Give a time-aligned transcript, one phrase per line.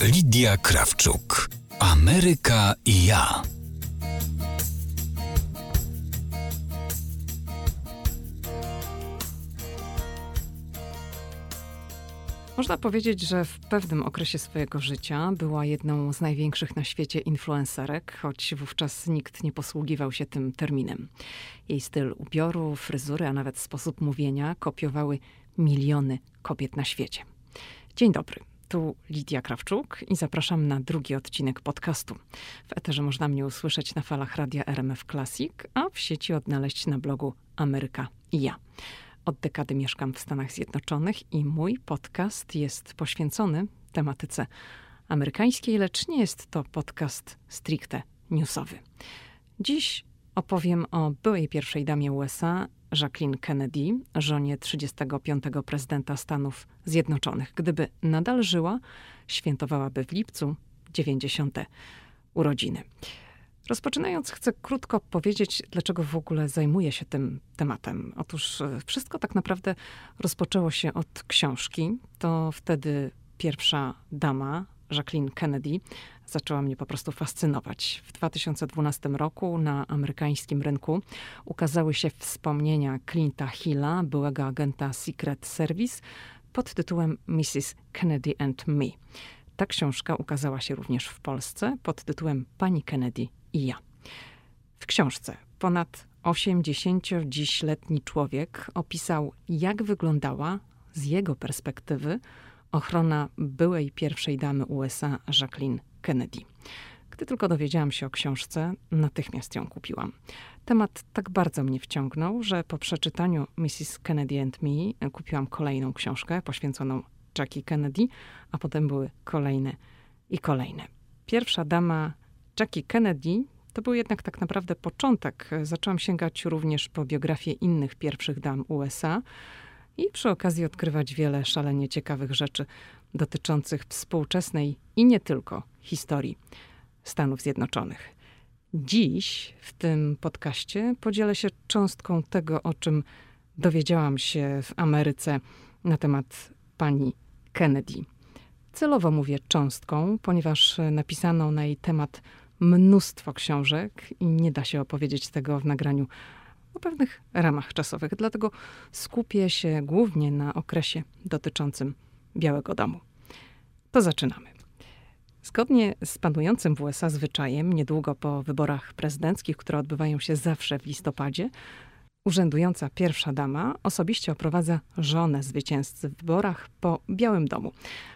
[0.00, 1.48] Lidia Krawczuk.
[1.78, 3.42] Ameryka i ja.
[12.56, 18.18] Można powiedzieć, że w pewnym okresie swojego życia była jedną z największych na świecie influencerek,
[18.22, 21.08] choć wówczas nikt nie posługiwał się tym terminem.
[21.68, 25.18] Jej styl ubioru, fryzury, a nawet sposób mówienia kopiowały
[25.58, 27.24] miliony kobiet na świecie.
[27.96, 28.49] Dzień dobry.
[28.70, 32.14] Tu Lidia Krawczuk i zapraszam na drugi odcinek podcastu.
[32.68, 36.98] W eterze można mnie usłyszeć na falach radia RMF Classic, a w sieci odnaleźć na
[36.98, 38.56] blogu Ameryka i ja.
[39.24, 44.46] Od dekady mieszkam w Stanach Zjednoczonych i mój podcast jest poświęcony tematyce
[45.08, 48.78] amerykańskiej, lecz nie jest to podcast stricte newsowy.
[49.60, 55.44] Dziś opowiem o byłej pierwszej damie USA, Jacqueline Kennedy, żonie 35.
[55.66, 57.52] prezydenta Stanów Zjednoczonych.
[57.54, 58.78] Gdyby nadal żyła,
[59.26, 60.56] świętowałaby w lipcu
[60.92, 61.58] 90.
[62.34, 62.82] urodziny.
[63.68, 68.12] Rozpoczynając, chcę krótko powiedzieć, dlaczego w ogóle zajmuję się tym tematem.
[68.16, 69.74] Otóż e, wszystko tak naprawdę
[70.18, 71.98] rozpoczęło się od książki.
[72.18, 75.80] To wtedy pierwsza dama, Jacqueline Kennedy,
[76.30, 78.02] zaczęła mnie po prostu fascynować.
[78.04, 81.02] W 2012 roku na amerykańskim rynku
[81.44, 86.02] ukazały się wspomnienia Clint'a Hilla, byłego agenta Secret Service,
[86.52, 87.74] pod tytułem Mrs.
[87.92, 88.86] Kennedy and Me.
[89.56, 93.78] Ta książka ukazała się również w Polsce pod tytułem Pani Kennedy i ja.
[94.78, 100.58] W książce ponad 80 dziś-letni człowiek opisał, jak wyglądała
[100.92, 102.20] z jego perspektywy
[102.72, 106.40] ochrona byłej pierwszej damy USA Jacqueline Kennedy.
[107.10, 110.12] Gdy tylko dowiedziałam się o książce, natychmiast ją kupiłam.
[110.64, 113.98] Temat tak bardzo mnie wciągnął, że po przeczytaniu Mrs.
[113.98, 117.02] Kennedy and Me kupiłam kolejną książkę poświęconą
[117.38, 118.06] Jackie Kennedy,
[118.52, 119.76] a potem były kolejne
[120.30, 120.86] i kolejne.
[121.26, 122.12] Pierwsza dama
[122.60, 125.50] Jackie Kennedy to był jednak tak naprawdę początek.
[125.62, 129.22] Zaczęłam sięgać również po biografię innych pierwszych dam USA
[129.96, 132.66] i przy okazji odkrywać wiele szalenie ciekawych rzeczy
[133.14, 136.38] dotyczących współczesnej i nie tylko historii
[137.04, 138.14] Stanów Zjednoczonych.
[138.74, 143.04] Dziś w tym podcaście podzielę się cząstką tego, o czym
[143.58, 145.40] dowiedziałam się w Ameryce
[145.84, 147.12] na temat pani
[147.52, 148.04] Kennedy.
[148.72, 152.22] Celowo mówię cząstką, ponieważ napisano na jej temat
[152.60, 156.06] mnóstwo książek i nie da się opowiedzieć tego w nagraniu
[156.74, 158.14] o pewnych ramach czasowych.
[158.14, 158.50] Dlatego
[158.92, 161.94] skupię się głównie na okresie dotyczącym
[162.36, 163.00] Białego Domu.
[163.90, 164.50] To zaczynamy.
[165.42, 170.86] Zgodnie z panującym w USA zwyczajem, niedługo po wyborach prezydenckich, które odbywają się zawsze w
[170.86, 171.50] listopadzie,
[172.24, 177.72] Urzędująca pierwsza dama osobiście oprowadza żonę zwycięzcy w wyborach po Białym Domu.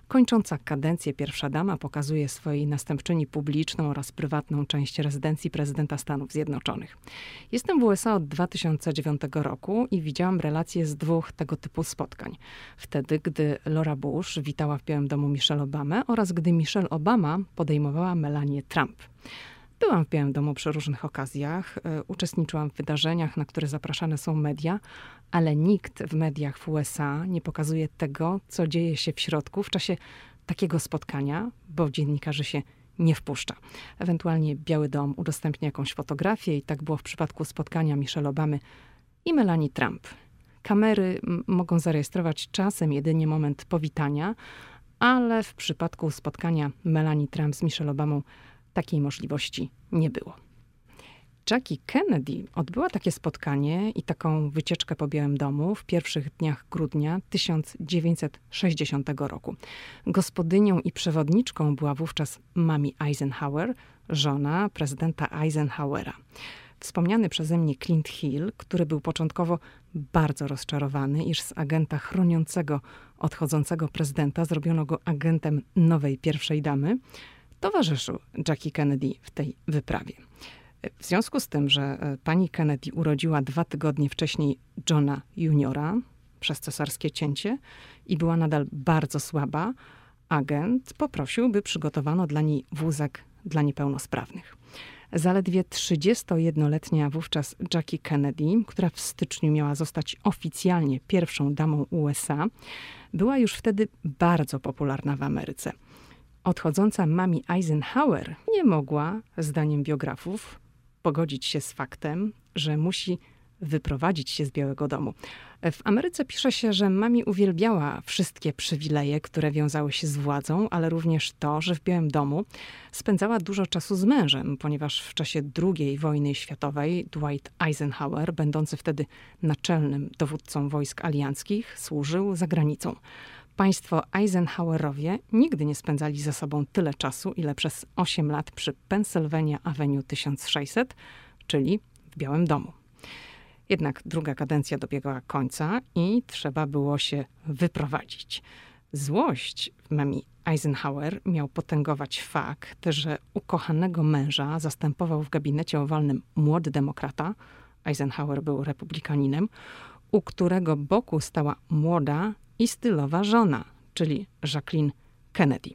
[0.09, 6.99] Kończąca kadencję pierwsza dama pokazuje swojej następczyni publiczną oraz prywatną część rezydencji prezydenta Stanów Zjednoczonych.
[7.53, 12.37] Jestem w USA od 2009 roku i widziałam relacje z dwóch tego typu spotkań.
[12.77, 18.15] Wtedy, gdy Laura Bush witała w Białym Domu Michelle Obamę oraz gdy Michelle Obama podejmowała
[18.15, 19.03] Melanie Trump.
[19.85, 24.35] Byłam w Białym Domu przy różnych okazjach, e, uczestniczyłam w wydarzeniach, na które zapraszane są
[24.35, 24.81] media,
[25.31, 29.71] ale nikt w mediach w USA nie pokazuje tego, co dzieje się w środku w
[29.71, 29.97] czasie
[30.47, 32.63] takiego spotkania, bo dziennikarzy się
[32.99, 33.55] nie wpuszcza.
[33.99, 38.61] Ewentualnie Biały Dom udostępnia jakąś fotografię i tak było w przypadku spotkania Michelle Obamy
[39.25, 40.07] i Melanie Trump.
[40.63, 44.35] Kamery mogą zarejestrować czasem jedynie moment powitania,
[44.99, 48.23] ale w przypadku spotkania Melanie Trump z Michelle Obamą
[48.75, 50.37] takiej możliwości nie było.
[51.51, 57.21] Jackie Kennedy odbyła takie spotkanie i taką wycieczkę po Białym Domu w pierwszych dniach grudnia
[57.31, 59.57] 1960 roku.
[60.07, 63.75] Gospodynią i przewodniczką była wówczas Mami Eisenhower,
[64.09, 66.13] żona prezydenta Eisenhowera.
[66.81, 69.59] Wspomniany przeze mnie Clint Hill, który był początkowo
[69.95, 72.81] bardzo rozczarowany, iż z agenta chroniącego
[73.19, 76.99] odchodzącego prezydenta zrobiono go agentem nowej pierwszej damy,
[77.65, 78.19] towarzyszył
[78.49, 80.15] Jackie Kennedy w tej wyprawie.
[80.99, 84.59] W związku z tym, że e, pani Kennedy urodziła dwa tygodnie wcześniej
[84.91, 85.95] Johna Juniora
[86.41, 87.59] przez cesarskie cięcie
[88.07, 89.73] i była nadal bardzo słaba,
[90.29, 94.57] agent poprosił, by przygotowano dla niej wózek dla niepełnosprawnych.
[95.13, 102.47] Zaledwie 31-letnia wówczas Jackie Kennedy, która w styczniu miała zostać oficjalnie pierwszą damą USA,
[103.15, 105.73] była już wtedy bardzo popularna w Ameryce
[106.45, 110.61] odchodząca mami Eisenhower nie mogła, zdaniem biografów,
[111.03, 113.19] pogodzić się z faktem, że musi
[113.61, 115.15] wyprowadzić się z Białego Domu.
[115.73, 120.89] W Ameryce pisze się, że mami uwielbiała wszystkie przywileje, które wiązały się z władzą, ale
[120.89, 122.45] również to, że w Białym Domu
[122.93, 129.07] spędzała dużo czasu z mężem, ponieważ w czasie II wojny światowej Dwight Eisenhower, będący wtedy
[129.43, 132.97] naczelnym dowódcą wojsk alianckich, służył za granicą.
[133.57, 139.59] Państwo Eisenhowerowie nigdy nie spędzali ze sobą tyle czasu, ile przez 8 lat przy Pennsylvania
[139.63, 140.95] Avenue 1600,
[141.47, 141.81] czyli
[142.11, 142.73] w Białym Domu.
[143.69, 148.43] Jednak druga kadencja dobiegła końca i trzeba było się wyprowadzić.
[148.93, 157.35] Złość mami Eisenhower miał potęgować fakt, że ukochanego męża zastępował w gabinecie owalnym młody demokrata,
[157.85, 159.49] Eisenhower był republikaninem,
[160.15, 163.65] u którego boku stała młoda i stylowa żona,
[163.95, 164.93] czyli Jacqueline
[165.33, 165.71] Kennedy.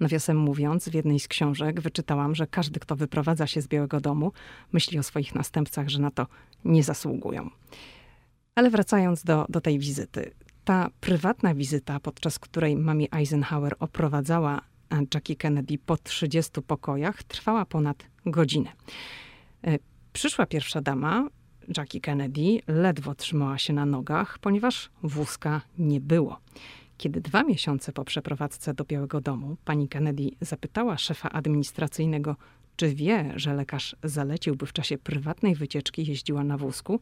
[0.00, 4.32] Nawiasem mówiąc, w jednej z książek wyczytałam, że każdy, kto wyprowadza się z Białego Domu,
[4.72, 6.26] myśli o swoich następcach, że na to
[6.64, 7.50] nie zasługują.
[8.54, 10.30] Ale wracając do, do tej wizyty.
[10.64, 14.60] Ta prywatna wizyta, podczas której mami Eisenhower oprowadzała
[15.14, 18.72] Jackie Kennedy po 30 pokojach, trwała ponad godzinę.
[19.66, 19.78] E,
[20.12, 21.28] przyszła pierwsza dama,
[21.76, 26.38] Jackie Kennedy, ledwo trzymała się na nogach, ponieważ wózka nie było.
[26.98, 32.36] Kiedy dwa miesiące po przeprowadzce do Białego Domu pani Kennedy zapytała szefa administracyjnego,
[32.76, 37.00] czy wie, że lekarz zaleciłby w czasie prywatnej wycieczki jeździła na wózku,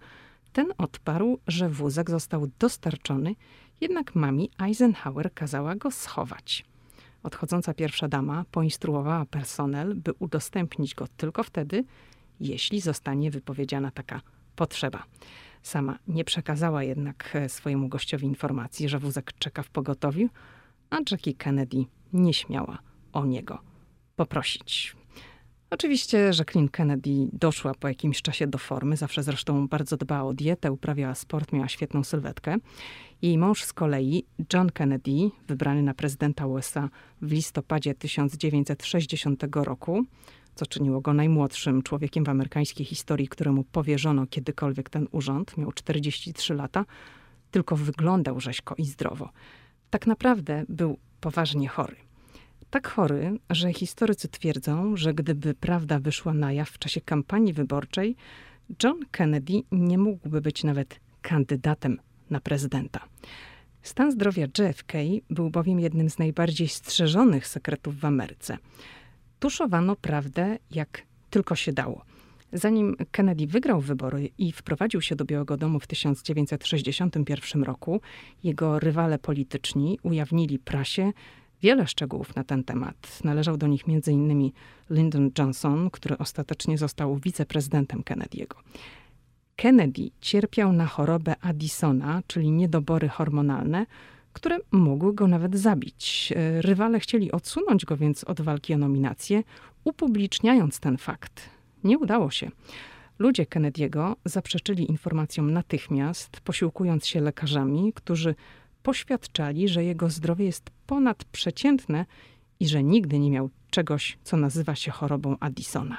[0.53, 3.35] ten odparł, że wózek został dostarczony,
[3.81, 6.65] jednak mami Eisenhower kazała go schować.
[7.23, 11.85] Odchodząca pierwsza dama poinstruowała personel, by udostępnić go tylko wtedy,
[12.41, 14.21] jeśli zostanie wypowiedziana taka
[14.59, 15.05] potrzeba.
[15.63, 20.29] Sama nie przekazała jednak e, swojemu gościowi informacji, że wózek czeka w pogotowiu,
[20.91, 22.79] a Jackie Kennedy nie śmiała
[23.13, 23.59] o niego
[24.17, 24.97] poprosić.
[25.71, 30.73] Oczywiście Jacqueline Kennedy doszła po jakimś czasie do formy, zawsze zresztą bardzo dbała o dietę,
[30.73, 32.57] uprawiała sport, miała świetną sylwetkę.
[33.23, 36.89] Jej mąż z kolei, John Kennedy, wybrany na prezydenta USA
[37.23, 40.05] w listopadzie 1960 roku,
[40.59, 45.57] co czyniło go najmłodszym człowiekiem w amerykańskiej historii, któremu powierzono kiedykolwiek ten urząd.
[45.57, 46.85] Miał 43 lata,
[47.51, 49.31] tylko wyglądał rzeźko i zdrowo.
[49.91, 51.97] Tak naprawdę był poważnie chory.
[52.71, 58.17] Tak chory, że historycy twierdzą, że gdyby prawda wyszła na jaw w czasie kampanii wyborczej,
[58.83, 61.99] John Kennedy nie mógłby być nawet kandydatem
[62.31, 63.01] na prezydenta.
[63.83, 64.93] Stan zdrowia JFK
[65.31, 68.59] był bowiem jednym z najbardziej strzeżonych sekretów w Ameryce
[69.39, 72.05] tuszowano prawdę jak tylko się dało.
[72.53, 78.01] Zanim Kennedy wygrał wybory i wprowadził się do Białego Domu w 1961 roku,
[78.45, 81.13] jego rywale polityczni ujawnili prasie
[81.63, 83.25] wiele szczegółów na ten temat.
[83.25, 84.51] Należał do nich m.in.
[84.91, 88.55] Lyndon Johnson, który ostatecznie został wiceprezydentem Kennedy'ego.
[89.57, 93.87] Kennedy cierpiał na chorobę Addisona, czyli niedobory hormonalne,
[94.39, 96.33] które mogły go nawet zabić.
[96.37, 99.43] E, rywale chcieli odsunąć go więc od walki o nominację,
[99.85, 101.51] upubliczniając ten fakt.
[101.85, 102.51] Nie udało się.
[103.19, 108.35] Ludzie Kennedy'ego zaprzeczyli informacjom natychmiast, posiłkując się lekarzami, którzy
[108.83, 112.07] poświadczali, że jego zdrowie jest ponadprzeciętne
[112.61, 115.97] i że nigdy nie miał czegoś, co nazywa się chorobą Addisona.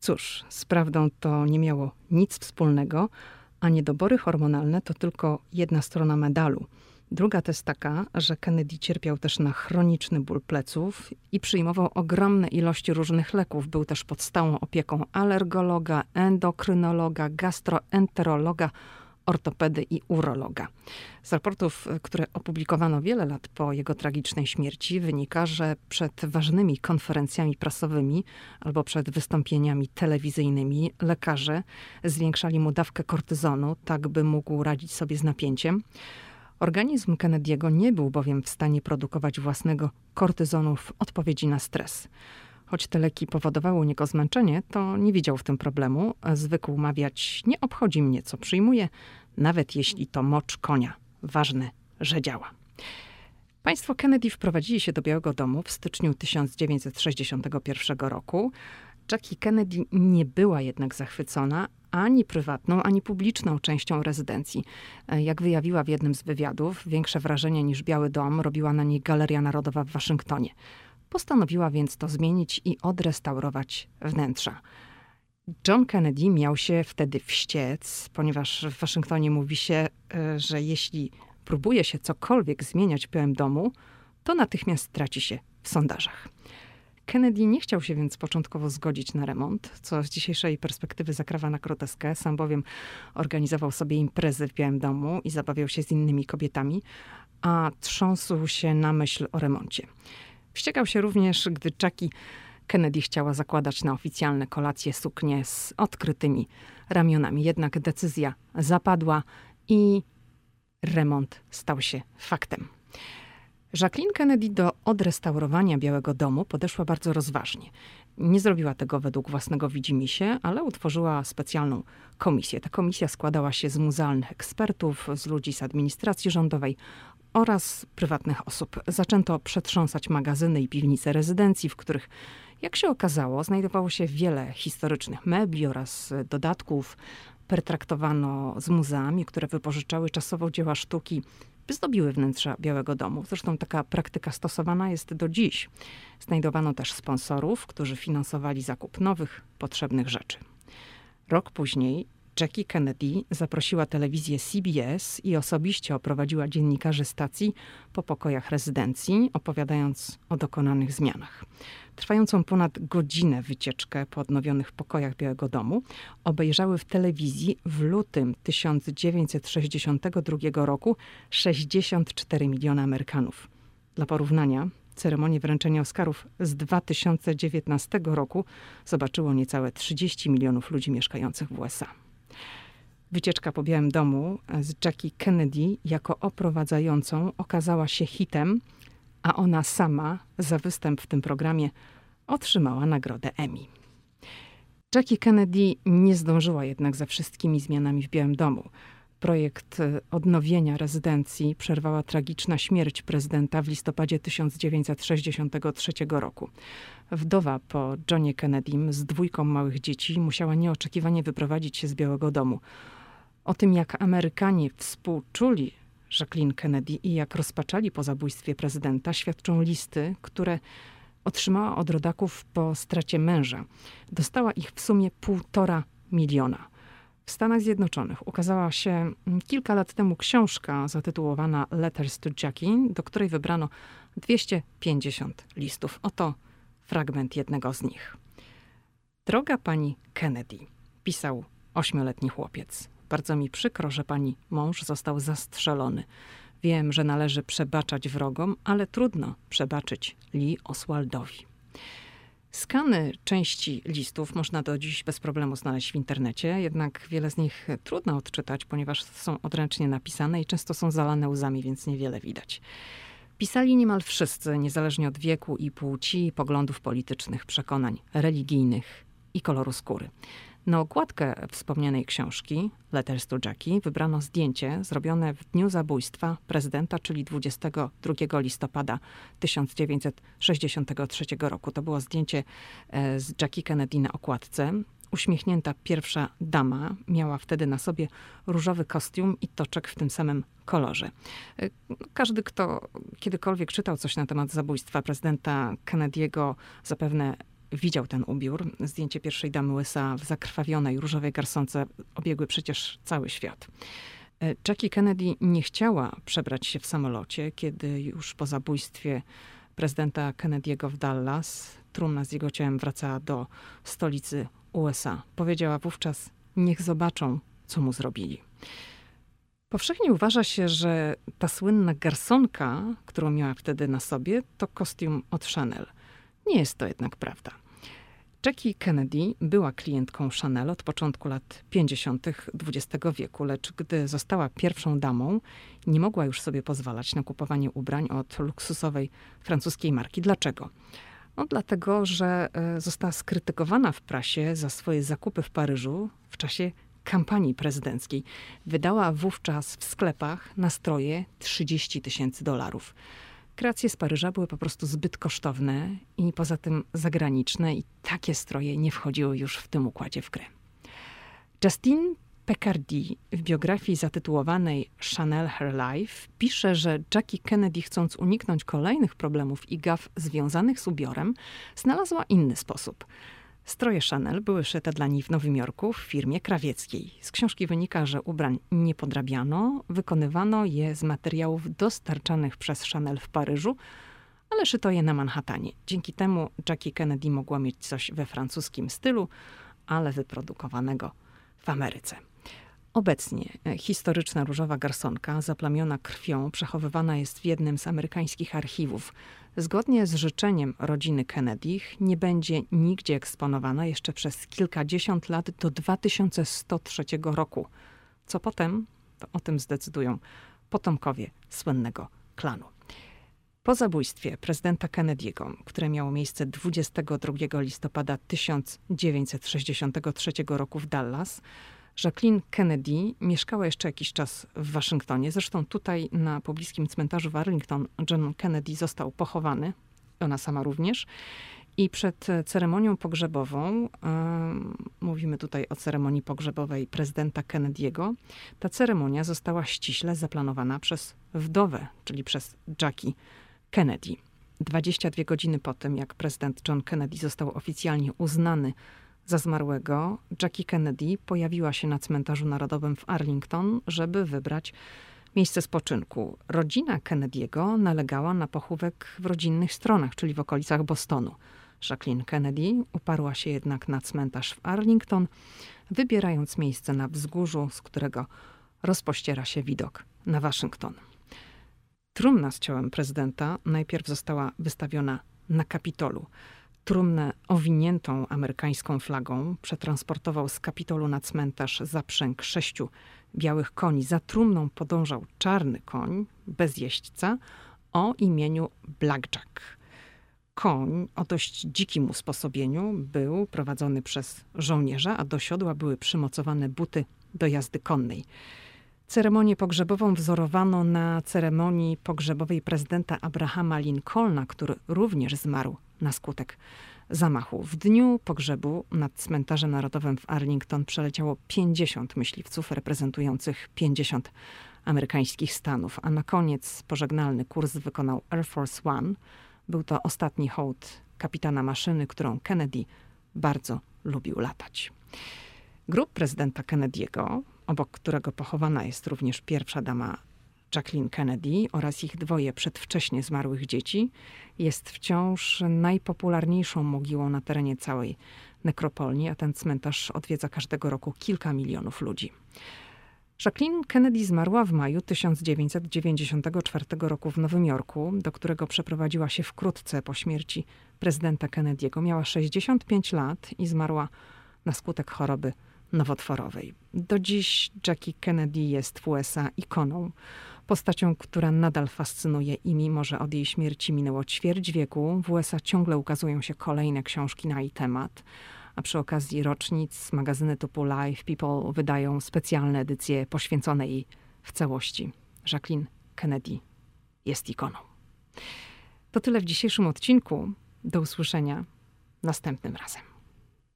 [0.00, 3.08] Cóż, z prawdą to nie miało nic wspólnego,
[3.60, 6.66] a niedobory hormonalne to tylko jedna strona medalu–
[7.10, 12.48] Druga to jest taka, że Kennedy cierpiał też na chroniczny ból pleców i przyjmował ogromne
[12.48, 13.68] ilości różnych leków.
[13.68, 18.70] Był też pod stałą opieką alergologa, endokrynologa, gastroenterologa,
[19.26, 20.68] ortopedy i urologa.
[21.22, 27.56] Z raportów, które opublikowano wiele lat po jego tragicznej śmierci, wynika, że przed ważnymi konferencjami
[27.56, 28.24] prasowymi
[28.60, 31.62] albo przed wystąpieniami telewizyjnymi lekarze
[32.04, 35.82] zwiększali mu dawkę kortyzonu, tak by mógł radzić sobie z napięciem.
[36.60, 42.08] Organizm Kennedy'ego nie był bowiem w stanie produkować własnego kortyzonu w odpowiedzi na stres.
[42.66, 46.14] Choć te leki powodowały u niego zmęczenie, to nie widział w tym problemu.
[46.34, 48.88] Zwykł mawiać: Nie obchodzi mnie, co przyjmuję,
[49.36, 50.96] nawet jeśli to mocz konia.
[51.22, 52.50] Ważne, że działa.
[53.62, 58.52] Państwo Kennedy wprowadzili się do Białego Domu w styczniu 1961 roku.
[59.12, 64.64] Jackie Kennedy nie była jednak zachwycona ani prywatną, ani publiczną częścią rezydencji.
[65.08, 69.00] E, jak wyjawiła w jednym z wywiadów, większe wrażenie niż Biały Dom robiła na niej
[69.00, 70.50] Galeria Narodowa w Waszyngtonie.
[71.10, 74.60] Postanowiła więc to zmienić i odrestaurować wnętrza.
[75.68, 81.10] John Kennedy miał się wtedy wściec, ponieważ w Waszyngtonie mówi się, e, że jeśli
[81.44, 83.72] próbuje się cokolwiek zmieniać Białym Domu,
[84.24, 86.28] to natychmiast traci się w sondażach.
[87.08, 91.58] Kennedy nie chciał się więc początkowo zgodzić na remont, co z dzisiejszej perspektywy zakrawa na
[91.58, 92.14] groteskę.
[92.14, 92.64] Sam bowiem
[93.14, 96.82] organizował sobie imprezy w Białym Domu i zabawiał się z innymi kobietami,
[97.42, 99.86] a trząsł się na myśl o remoncie.
[100.52, 102.08] Wściekał się również, gdy Jackie
[102.66, 106.48] Kennedy chciała zakładać na oficjalne kolacje suknie z odkrytymi
[106.90, 107.44] ramionami.
[107.44, 109.22] Jednak decyzja zapadła
[109.68, 110.02] i
[110.84, 112.68] remont stał się faktem.
[113.72, 117.70] Jacqueline Kennedy do odrestaurowania Białego Domu podeszła bardzo rozważnie.
[118.18, 121.82] Nie zrobiła tego według własnego widzimisię, ale utworzyła specjalną
[122.18, 122.60] komisję.
[122.60, 126.76] Ta komisja składała się z muzealnych ekspertów, z ludzi z administracji rządowej
[127.32, 128.80] oraz prywatnych osób.
[128.86, 132.08] Zaczęto przetrząsać magazyny i piwnice rezydencji, w których,
[132.62, 136.96] jak się okazało, znajdowało się wiele historycznych mebli oraz dodatków.
[137.48, 141.22] Pertraktowano z muzeami, które wypożyczały czasowo dzieła sztuki
[141.74, 143.24] zdobiły wnętrza Białego Domu.
[143.28, 145.70] Zresztą taka praktyka stosowana jest do dziś.
[146.20, 150.38] Znajdowano też sponsorów, którzy finansowali zakup nowych, potrzebnych rzeczy.
[151.28, 152.06] Rok później
[152.40, 157.54] Jackie Kennedy zaprosiła telewizję CBS i osobiście oprowadziła dziennikarzy stacji
[157.92, 161.44] po pokojach rezydencji, opowiadając o dokonanych zmianach.
[161.96, 165.82] Trwającą ponad godzinę wycieczkę po odnowionych pokojach Białego Domu
[166.24, 170.96] obejrzały w telewizji w lutym 1962 roku
[171.30, 173.48] 64 miliony Amerykanów.
[173.94, 178.44] Dla porównania, ceremonię wręczenia Oscarów z 2019 roku
[178.86, 182.07] zobaczyło niecałe 30 milionów ludzi mieszkających w USA.
[183.12, 188.60] Wycieczka po Białym Domu z Jackie Kennedy jako oprowadzającą okazała się hitem,
[189.22, 191.70] a ona sama za występ w tym programie
[192.26, 193.60] otrzymała nagrodę Emmy.
[194.94, 198.68] Jackie Kennedy nie zdążyła jednak za wszystkimi zmianami w Białym Domu.
[199.20, 206.50] Projekt e, odnowienia rezydencji przerwała tragiczna śmierć prezydenta w listopadzie 1963 roku.
[207.10, 212.60] Wdowa po Johnie Kennedym z dwójką małych dzieci musiała nieoczekiwanie wyprowadzić się z Białego Domu.
[213.44, 215.72] O tym, jak Amerykanie współczuli
[216.20, 220.58] Jacqueline Kennedy i jak rozpaczali po zabójstwie prezydenta, świadczą listy, które
[221.24, 223.64] otrzymała od rodaków po stracie męża.
[224.12, 226.68] Dostała ich w sumie półtora miliona.
[227.28, 229.12] W Stanach Zjednoczonych ukazała się
[229.46, 233.68] kilka lat temu książka zatytułowana Letters to Jackie, do której wybrano
[234.16, 235.98] 250 listów.
[236.02, 236.34] Oto
[236.80, 238.16] fragment jednego z nich.
[239.26, 240.58] Droga pani Kennedy,
[241.04, 241.44] pisał
[241.74, 242.88] ośmioletni chłopiec.
[243.08, 246.04] Bardzo mi przykro, że pani mąż został zastrzelony.
[246.62, 251.46] Wiem, że należy przebaczać wrogom, ale trudno przebaczyć Lee Oswaldowi.
[252.50, 257.68] Skany części listów można do dziś bez problemu znaleźć w internecie, jednak wiele z nich
[257.84, 262.60] trudno odczytać, ponieważ są odręcznie napisane i często są zalane łzami, więc niewiele widać.
[263.38, 270.10] Pisali niemal wszyscy, niezależnie od wieku i płci, poglądów politycznych, przekonań religijnych i koloru skóry.
[270.68, 277.24] Na okładkę wspomnianej książki, Letters to Jackie, wybrano zdjęcie zrobione w dniu zabójstwa prezydenta, czyli
[277.24, 278.98] 22 listopada
[279.40, 281.72] 1963 roku.
[281.72, 282.44] To było zdjęcie
[282.88, 284.72] e, z Jackie Kennedy na okładce.
[285.10, 288.08] Uśmiechnięta pierwsza dama miała wtedy na sobie
[288.46, 291.10] różowy kostium i toczek w tym samym kolorze.
[291.58, 291.70] E,
[292.12, 297.36] każdy, kto kiedykolwiek czytał coś na temat zabójstwa prezydenta Kennedy'ego, zapewne
[297.72, 298.70] widział ten ubiór.
[298.80, 303.68] Zdjęcie pierwszej damy USA w zakrwawionej różowej garsonce obiegły przecież cały świat.
[304.42, 309.22] E, Jackie Kennedy nie chciała przebrać się w samolocie, kiedy już po zabójstwie
[309.74, 313.46] prezydenta Kennedy'ego w Dallas trumna z jego ciałem wracała do
[313.84, 315.22] stolicy USA.
[315.36, 318.40] Powiedziała wówczas: Niech zobaczą, co mu zrobili.
[319.68, 325.44] Powszechnie uważa się, że ta słynna garsonka, którą miała wtedy na sobie, to kostium od
[325.44, 325.86] Chanel.
[326.48, 327.50] Nie jest to jednak prawda.
[328.46, 332.26] Jackie Kennedy była klientką Chanel od początku lat 50.
[332.28, 335.40] XX wieku, lecz gdy została pierwszą damą,
[335.86, 340.20] nie mogła już sobie pozwalać na kupowanie ubrań od luksusowej francuskiej marki.
[340.20, 340.70] Dlaczego?
[341.36, 346.72] No, dlatego, że e, została skrytykowana w prasie za swoje zakupy w Paryżu w czasie
[347.04, 348.24] kampanii prezydenckiej.
[348.66, 352.94] Wydała wówczas w sklepach na stroje 30 tysięcy dolarów.
[353.58, 358.76] Kreacje z Paryża były po prostu zbyt kosztowne i poza tym zagraniczne i takie stroje
[358.76, 360.44] nie wchodziły już w tym układzie w grę.
[361.64, 362.14] Justine
[362.46, 369.70] Pecardy w biografii zatytułowanej Chanel Her Life pisze, że Jackie Kennedy chcąc uniknąć kolejnych problemów
[369.70, 371.34] i gaf związanych z ubiorem,
[371.76, 373.04] znalazła inny sposób–
[373.68, 377.14] Stroje Chanel były szyte dla niej w Nowym Jorku w firmie krawieckiej.
[377.20, 383.28] Z książki wynika, że ubrań nie podrabiano, wykonywano je z materiałów dostarczanych przez Chanel w
[383.28, 383.76] Paryżu,
[384.50, 385.72] ale szyto je na Manhattanie.
[385.86, 389.28] Dzięki temu Jackie Kennedy mogła mieć coś we francuskim stylu,
[389.86, 391.10] ale wyprodukowanego
[391.58, 392.27] w Ameryce.
[392.92, 399.14] Obecnie historyczna różowa garsonka zaplamiona krwią przechowywana jest w jednym z amerykańskich archiwów.
[399.56, 407.04] Zgodnie z życzeniem rodziny Kennedy nie będzie nigdzie eksponowana jeszcze przez kilkadziesiąt lat do 2103
[407.22, 407.66] roku.
[408.26, 408.86] Co potem?
[409.18, 410.18] To o tym zdecydują
[410.70, 412.64] potomkowie słynnego klanu.
[413.62, 421.40] Po zabójstwie prezydenta Kennedy'ego, które miało miejsce 22 listopada 1963 roku w Dallas,
[422.04, 425.32] Jacqueline Kennedy mieszkała jeszcze jakiś czas w Waszyngtonie.
[425.32, 429.72] Zresztą tutaj na pobliskim cmentarzu w Arlington John Kennedy został pochowany,
[430.20, 431.06] ona sama również.
[431.76, 433.88] I przed ceremonią pogrzebową, yy,
[435.00, 438.14] mówimy tutaj o ceremonii pogrzebowej prezydenta Kennedy'ego,
[438.58, 443.12] ta ceremonia została ściśle zaplanowana przez wdowę, czyli przez Jackie
[443.70, 444.16] Kennedy.
[444.60, 448.72] 22 godziny po tym, jak prezydent John Kennedy został oficjalnie uznany
[449.28, 454.72] za zmarłego, Jackie Kennedy pojawiła się na cmentarzu narodowym w Arlington, żeby wybrać
[455.36, 456.38] miejsce spoczynku.
[456.48, 461.34] Rodzina Kennedy'ego nalegała na pochówek w rodzinnych stronach, czyli w okolicach Bostonu.
[461.90, 465.28] Jacqueline Kennedy uparła się jednak na cmentarz w Arlington,
[465.90, 468.26] wybierając miejsce na wzgórzu, z którego
[468.82, 470.94] rozpościera się widok na Waszyngton.
[472.12, 476.26] Trumna z ciałem prezydenta najpierw została wystawiona na Kapitolu.
[476.88, 482.88] Trumnę owiniętą amerykańską flagą przetransportował z Kapitolu na cmentarz zaprzęg sześciu
[483.36, 484.02] białych koni.
[484.02, 487.38] Za trumną podążał czarny koń, bez jeźdźca,
[487.92, 489.60] o imieniu Blackjack.
[490.54, 497.04] Koń o dość dzikim usposobieniu był prowadzony przez żołnierza, a do siodła były przymocowane buty
[497.34, 498.24] do jazdy konnej.
[499.08, 506.56] Ceremonię pogrzebową wzorowano na ceremonii pogrzebowej prezydenta Abrahama Lincolna, który również zmarł na skutek
[507.10, 507.62] zamachu.
[507.62, 514.30] W dniu pogrzebu nad cmentarzem narodowym w Arlington przeleciało 50 myśliwców reprezentujących 50
[514.84, 519.14] amerykańskich stanów, a na koniec pożegnalny kurs wykonał Air Force One.
[519.68, 522.84] Był to ostatni hołd kapitana maszyny, którą Kennedy
[523.34, 524.92] bardzo lubił latać.
[525.88, 530.18] Grób prezydenta Kennedy'ego obok którego pochowana jest również pierwsza dama
[530.74, 534.10] Jacqueline Kennedy oraz ich dwoje przedwcześnie zmarłych dzieci,
[534.58, 538.16] jest wciąż najpopularniejszą mogiłą na terenie całej
[538.64, 542.32] nekropolii, a ten cmentarz odwiedza każdego roku kilka milionów ludzi.
[543.44, 550.02] Jacqueline Kennedy zmarła w maju 1994 roku w Nowym Jorku, do którego przeprowadziła się wkrótce
[550.02, 550.64] po śmierci
[550.98, 552.02] prezydenta Kennedy'ego.
[552.02, 554.08] Miała 65 lat i zmarła
[554.64, 555.52] na skutek choroby
[555.92, 556.74] nowotworowej.
[556.94, 560.10] Do dziś Jackie Kennedy jest w USA ikoną,
[560.66, 565.60] postacią, która nadal fascynuje i mimo, że od jej śmierci minęło ćwierć wieku, w USA
[565.60, 568.22] ciągle ukazują się kolejne książki na jej temat.
[568.76, 574.06] A przy okazji rocznic magazyny typu Life People wydają specjalne edycje poświęcone jej
[574.42, 575.12] w całości.
[575.52, 576.58] Jacqueline Kennedy
[577.24, 577.78] jest ikoną.
[579.10, 580.52] To tyle w dzisiejszym odcinku.
[580.84, 581.64] Do usłyszenia
[582.22, 583.07] następnym razem.